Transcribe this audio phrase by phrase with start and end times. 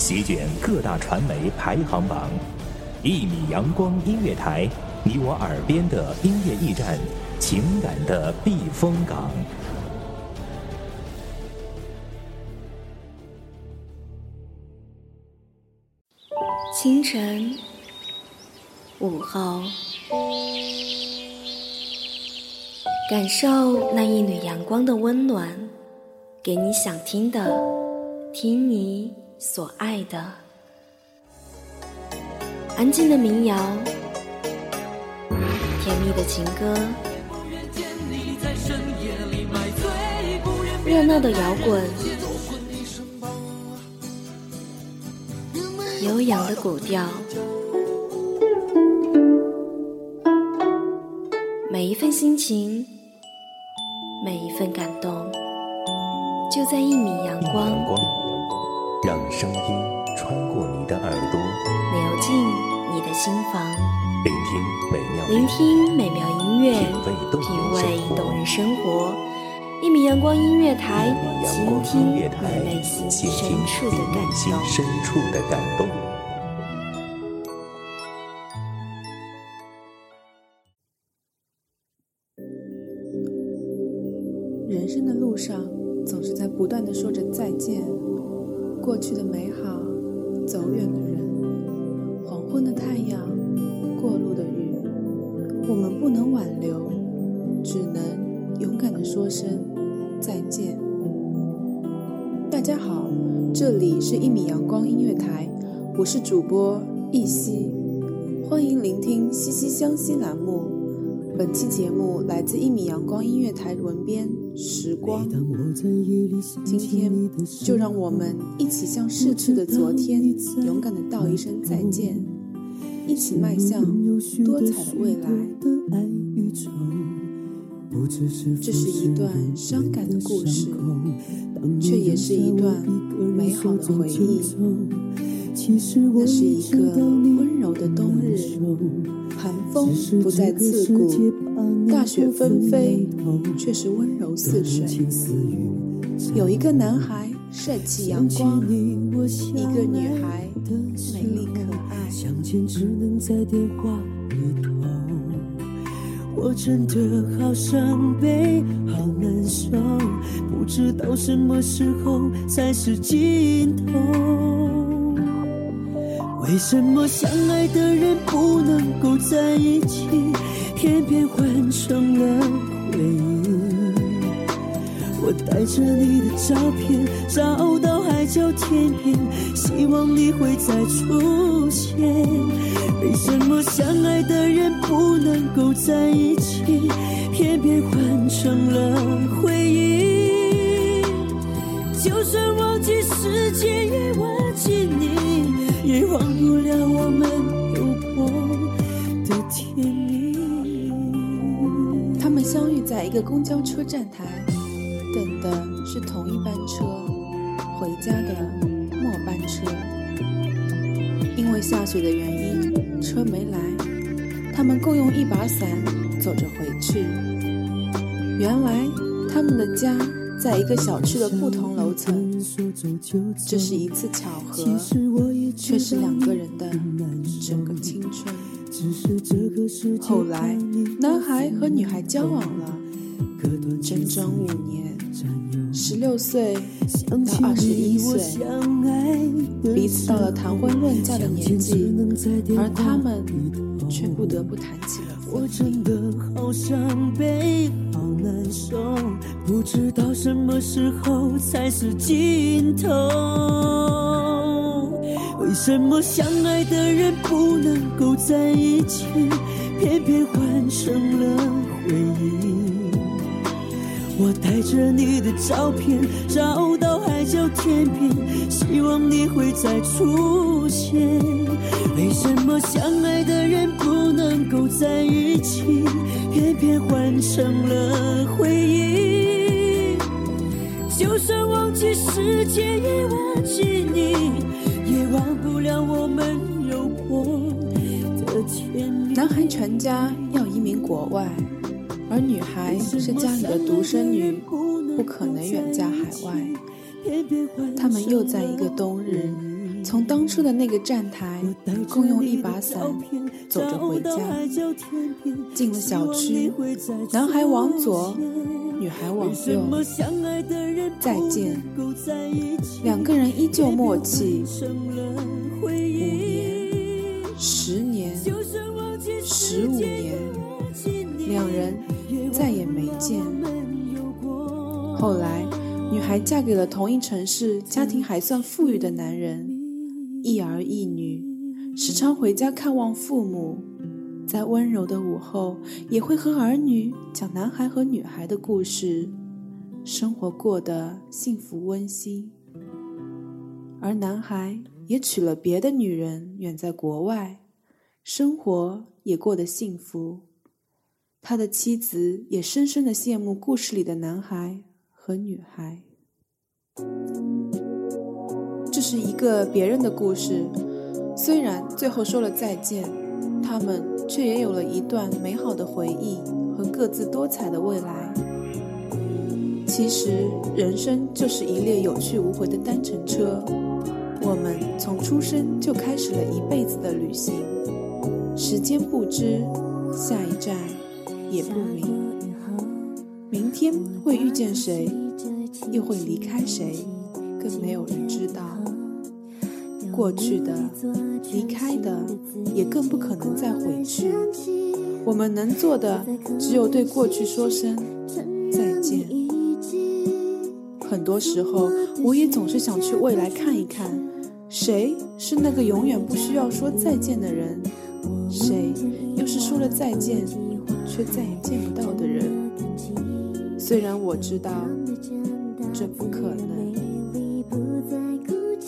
[0.00, 2.30] 席卷各大传媒排行榜，
[3.02, 4.66] 一米阳光音乐台，
[5.04, 6.98] 你我耳边的音乐驿站，
[7.38, 9.30] 情感的避风港。
[16.74, 17.54] 清晨，
[19.00, 19.60] 午后，
[23.10, 25.46] 感受那一缕阳光的温暖，
[26.42, 27.54] 给你想听的，
[28.32, 29.12] 听你
[29.42, 30.22] 所爱的。
[32.76, 33.56] 安静的民谣，
[35.82, 36.76] 甜蜜的情歌，
[40.84, 41.82] 热闹的摇滚。
[46.02, 47.08] 悠扬的古调，
[51.70, 52.86] 每一份心情，
[54.22, 55.32] 每一份感动，
[56.54, 58.29] 就在一米阳光。
[59.02, 59.58] 让声音
[60.14, 62.36] 穿过你的耳朵，流进
[62.92, 63.64] 你的心房。
[64.24, 64.60] 聆听
[64.92, 69.14] 美妙，聆听美妙音乐，品味动人生活。
[69.82, 71.08] 一米阳光音乐台，
[71.46, 72.20] 倾听你
[72.62, 73.24] 内心深
[75.02, 75.88] 处的感动。
[84.68, 85.58] 人生的路上，
[86.04, 87.82] 总是在不断的说着再见。
[88.90, 89.80] 过去的美好，
[90.44, 91.20] 走远的人，
[92.24, 93.20] 黄昏的太阳，
[94.02, 94.74] 过路的雨，
[95.68, 96.90] 我们不能挽留，
[97.62, 98.02] 只能
[98.58, 99.48] 勇敢的说声。
[100.18, 100.76] 再见，
[102.50, 103.08] 大家好，
[103.54, 105.48] 这里是一米阳光音乐台，
[105.96, 107.72] 我是主播易熙，
[108.42, 110.62] 欢迎聆听《息息相惜》栏目。
[111.38, 115.28] 本期节目来自一米阳光音乐台文编时光。
[116.64, 117.12] 今天
[117.62, 120.22] 就让我们一起向逝去的昨天
[120.64, 122.24] 勇敢的道一声再见，
[123.06, 123.82] 一起迈向
[124.44, 125.28] 多彩的未来。
[128.60, 130.68] 这是一段伤感的故事，
[131.80, 132.84] 却也是一段
[133.36, 134.40] 美好的回忆。
[136.12, 138.36] 那是一个温柔的冬日，
[139.36, 139.88] 寒风
[140.22, 141.10] 不再刺骨，
[141.88, 143.08] 大雪纷飞，
[143.58, 144.86] 却是温柔似水。
[146.34, 149.10] 有一个男孩帅气阳光，一
[149.74, 150.48] 个女孩
[151.14, 151.60] 美丽可
[151.90, 151.96] 爱。
[156.36, 156.94] 我真的
[157.38, 159.70] 好伤悲，好难受，
[160.48, 164.69] 不知道什么时候才是尽头。
[166.42, 170.08] 为什么相爱的人不能够在一起，
[170.74, 172.40] 偏偏换成了
[172.90, 173.48] 回忆？
[175.22, 179.16] 我带着你的照片，找到海角天边，
[179.54, 182.00] 希望你会再出现。
[183.02, 186.62] 为什么相爱的人不能够在一起，
[187.32, 191.02] 偏偏换成了回忆？
[192.02, 194.39] 就算忘记时间，也忘，
[196.10, 197.28] 忘不了我们
[197.76, 197.84] 有
[198.14, 198.26] 过
[199.24, 200.36] 的甜蜜。
[202.18, 204.24] 他们相遇在一个公交车站台。
[205.12, 205.50] 等的
[205.84, 206.84] 是同一班车，
[207.78, 208.34] 回家的
[208.92, 209.64] 末班车。
[211.36, 213.58] 因为下雪的原因，车没来，
[214.54, 215.68] 他们共用一把伞
[216.20, 217.00] 走着回去。
[218.38, 218.86] 原来
[219.32, 219.96] 他们的家
[220.40, 221.69] 在一个小区的不同
[223.46, 224.64] 这是一次巧合，
[225.56, 226.70] 却是两个人的
[227.40, 228.34] 整个青春。
[230.00, 230.56] 后来，
[231.00, 232.78] 男孩和女孩交往了。
[233.82, 234.94] 整整五年，
[235.72, 236.54] 十六岁
[237.08, 238.20] 到二十一岁，
[239.74, 241.90] 彼此到了谈婚论嫁的年纪，
[242.56, 243.24] 而他们
[243.88, 245.98] 却不得不谈起了我真的
[246.36, 248.94] 好伤悲，好难受，
[249.46, 252.88] 不知道什么时候才是尽头。
[255.40, 259.06] 为什么相爱的人不能够在一起，
[259.78, 261.36] 偏偏换成了
[261.86, 262.92] 回忆？
[264.22, 271.18] 我带着你的照片，找到海角天边，希望你会再出现。
[271.96, 275.79] 为什么相爱的人不能够在一起，
[276.60, 279.96] 偏偏换成了回忆？
[280.90, 284.12] 就算忘记时间，也忘记你，
[284.84, 286.36] 也忘不了我们
[286.68, 287.24] 有过
[288.26, 289.14] 的甜蜜。
[289.14, 291.26] 男孩全家要移民国外。
[292.10, 294.32] 而女孩是家里的独生女，
[294.96, 295.96] 不可能远嫁海
[296.26, 296.32] 外。
[297.74, 299.32] 他们又在一个冬日
[299.82, 301.42] 从当初的那个站台，
[301.88, 302.80] 共用一把伞，
[303.48, 304.10] 走着回家。
[305.54, 306.52] 进了小区，
[307.12, 308.16] 男孩往左，
[308.78, 309.62] 女孩往右。
[310.98, 311.60] 再见，
[312.84, 314.44] 两个人依旧默契。
[315.62, 318.16] 五年，十年，
[319.24, 320.18] 十五年，
[321.28, 321.74] 两人
[322.32, 323.20] 再也没见。
[324.96, 325.44] 后来。
[325.92, 329.49] 女孩嫁给了同一城市、家庭还算富裕的男人，
[330.22, 331.22] 一儿一女，
[331.76, 333.58] 时常回家看望父母，
[334.26, 335.56] 在温柔的午后
[335.88, 339.08] 也会和儿女讲男孩和女孩的故事，
[339.84, 342.30] 生活过得幸福温馨。
[343.80, 347.40] 而男孩也娶了别的女人，远在国外，
[348.04, 350.20] 生活也过得幸福。
[351.22, 354.64] 他的妻子也深深的羡慕故事里的男孩。
[355.02, 355.82] 和女孩，
[358.80, 360.42] 这是一个别人的故事。
[361.14, 362.82] 虽然最后说了再见，
[363.42, 366.16] 他们却也有了一段美好的回忆
[366.56, 368.10] 和各自多彩的未来。
[369.66, 373.44] 其实，人生就是一列有去无回的单程车，
[374.22, 377.34] 我们从出生就开始了一辈子的旅行。
[378.34, 379.44] 时间不知，
[379.94, 380.56] 下一站
[381.30, 381.86] 也不明。
[383.28, 384.90] 明天会遇见谁，
[385.70, 386.76] 又会离开谁，
[387.42, 388.42] 更没有人知道。
[389.90, 390.54] 过去的、
[391.32, 392.04] 离开的，
[392.54, 394.12] 也更不可能再回去。
[395.04, 396.04] 我们能做的，
[396.38, 397.76] 只有对过去说声
[398.52, 399.00] 再见。
[400.88, 401.70] 很多时候，
[402.02, 403.90] 我也总是想去未来看一看，
[404.48, 407.60] 谁是那个永远不需要说再见的人，
[408.30, 408.72] 谁
[409.16, 410.26] 又是说了再见
[410.86, 412.50] 却再也见不到的人。
[413.58, 414.50] 虽然我知道
[415.72, 416.69] 这不可能，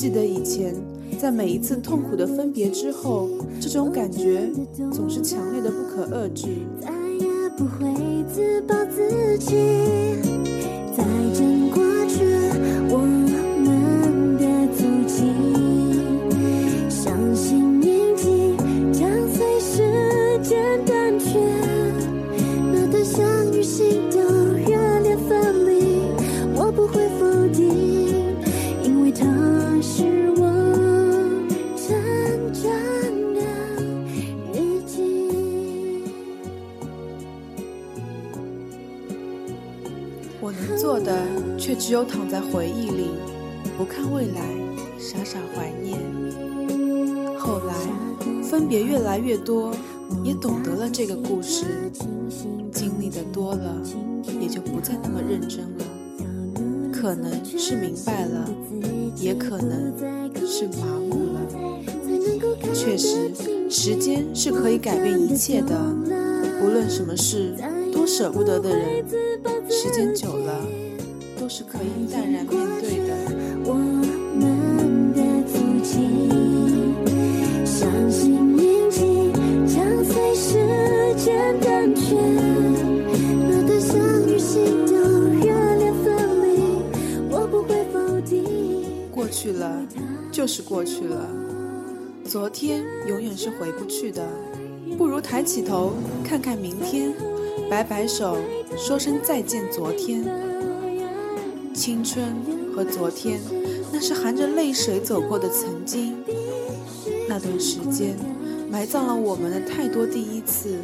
[0.03, 0.75] 记得以前
[1.17, 3.29] 在每一次痛苦的分别之后，
[3.61, 4.51] 这种感觉
[4.91, 6.49] 总是强烈的不可遏制。
[6.81, 6.91] 再
[7.21, 7.95] 也不会
[8.25, 9.55] 自暴自弃，
[41.93, 43.11] 只有躺在回忆里，
[43.77, 44.41] 不看未来，
[44.99, 45.99] 傻傻怀念。
[47.39, 47.75] 后来
[48.43, 49.75] 分别越来越多，
[50.25, 51.67] 也懂得了这个故事，
[52.73, 53.77] 经历的多了，
[54.41, 55.85] 也就不再那么认真了。
[56.91, 58.49] 可能是明白了，
[59.15, 59.93] 也可能
[60.47, 61.41] 是麻木了。
[62.73, 63.31] 确实，
[63.69, 65.79] 时间是可以改变一切的，
[66.65, 67.55] 无论什么事，
[67.93, 69.05] 多舍不得的人，
[69.69, 70.59] 时间久了。
[71.43, 73.17] 都是可以淡然面对的。
[73.65, 75.99] 我们的足迹，
[77.67, 79.33] 相信印记
[79.67, 82.15] 将随时间淡去。
[83.51, 83.99] 那段相
[84.29, 84.95] 遇心动、
[85.41, 86.63] 热烈分离，
[87.29, 88.45] 我不会否定。
[89.11, 89.85] 过去了，
[90.31, 91.29] 就是过去了。
[92.25, 94.25] 昨天永远是回不去的，
[94.97, 97.13] 不如抬起头看看明天，
[97.69, 98.37] 摆摆手，
[98.77, 100.25] 说声再见，昨天。
[101.75, 102.37] 青春
[102.75, 103.41] 和昨天，
[103.93, 106.15] 那是含着泪水走过的曾经。
[107.29, 108.17] 那段时间，
[108.71, 110.77] 埋葬了我们的太多第一次：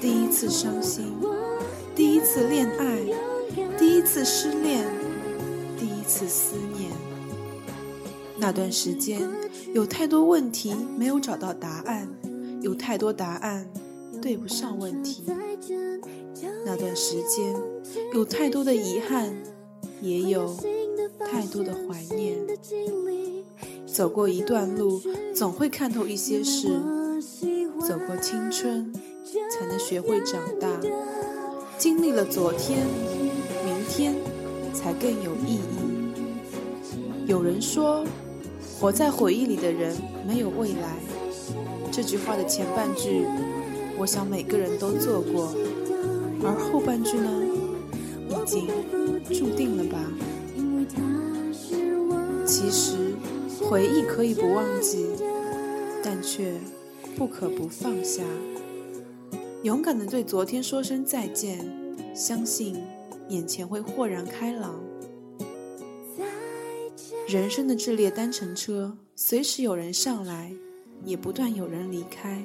[0.00, 1.14] 第一次伤心，
[1.94, 2.98] 第一次恋爱，
[3.78, 4.86] 第一次失恋，
[5.78, 6.90] 第一次思念。
[8.36, 9.28] 那段时间，
[9.72, 12.06] 有太多问题没有找到答案，
[12.60, 13.66] 有太多答案
[14.20, 15.24] 对不上问题。
[16.66, 17.56] 那段时间，
[18.12, 19.34] 有太多的遗憾。
[20.00, 20.56] 也有
[21.30, 22.38] 太多的怀念。
[23.86, 25.00] 走过一段路，
[25.34, 26.68] 总会看透一些事。
[27.80, 28.92] 走过青春，
[29.50, 30.68] 才能学会长大。
[31.78, 32.86] 经历了昨天，
[33.64, 34.14] 明天
[34.72, 35.60] 才更有意义。
[37.26, 38.04] 有人说，
[38.78, 40.96] 活在回忆里的人没有未来。
[41.90, 43.24] 这句话的前半句，
[43.98, 45.52] 我想每个人都做过。
[46.42, 47.30] 而后半句呢？
[49.28, 49.98] 注定了吧？
[52.46, 53.14] 其实
[53.62, 55.06] 回忆可以不忘记，
[56.02, 56.52] 但却
[57.16, 58.24] 不可不放下。
[59.62, 61.70] 勇敢的对昨天说声再见，
[62.14, 62.76] 相信
[63.28, 64.80] 眼前会豁然开朗。
[67.28, 70.52] 人生的这列单程车，随时有人上来，
[71.04, 72.42] 也不断有人离开。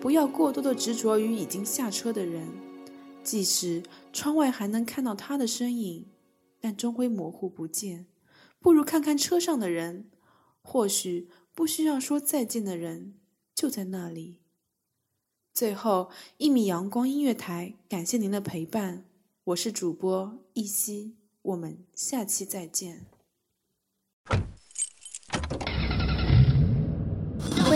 [0.00, 2.42] 不要过多的执着于已经下车的人，
[3.26, 6.06] 即使窗外还能看到他的身影，
[6.60, 8.06] 但终归模糊不见。
[8.60, 10.08] 不如看看车上的人，
[10.62, 13.14] 或许不需要说再见的人
[13.52, 14.38] 就在那里。
[15.52, 19.04] 最后，一米阳光音乐台感谢您的陪伴，
[19.42, 23.06] 我是主播一夕，我们下期再见。
[27.64, 27.75] 欢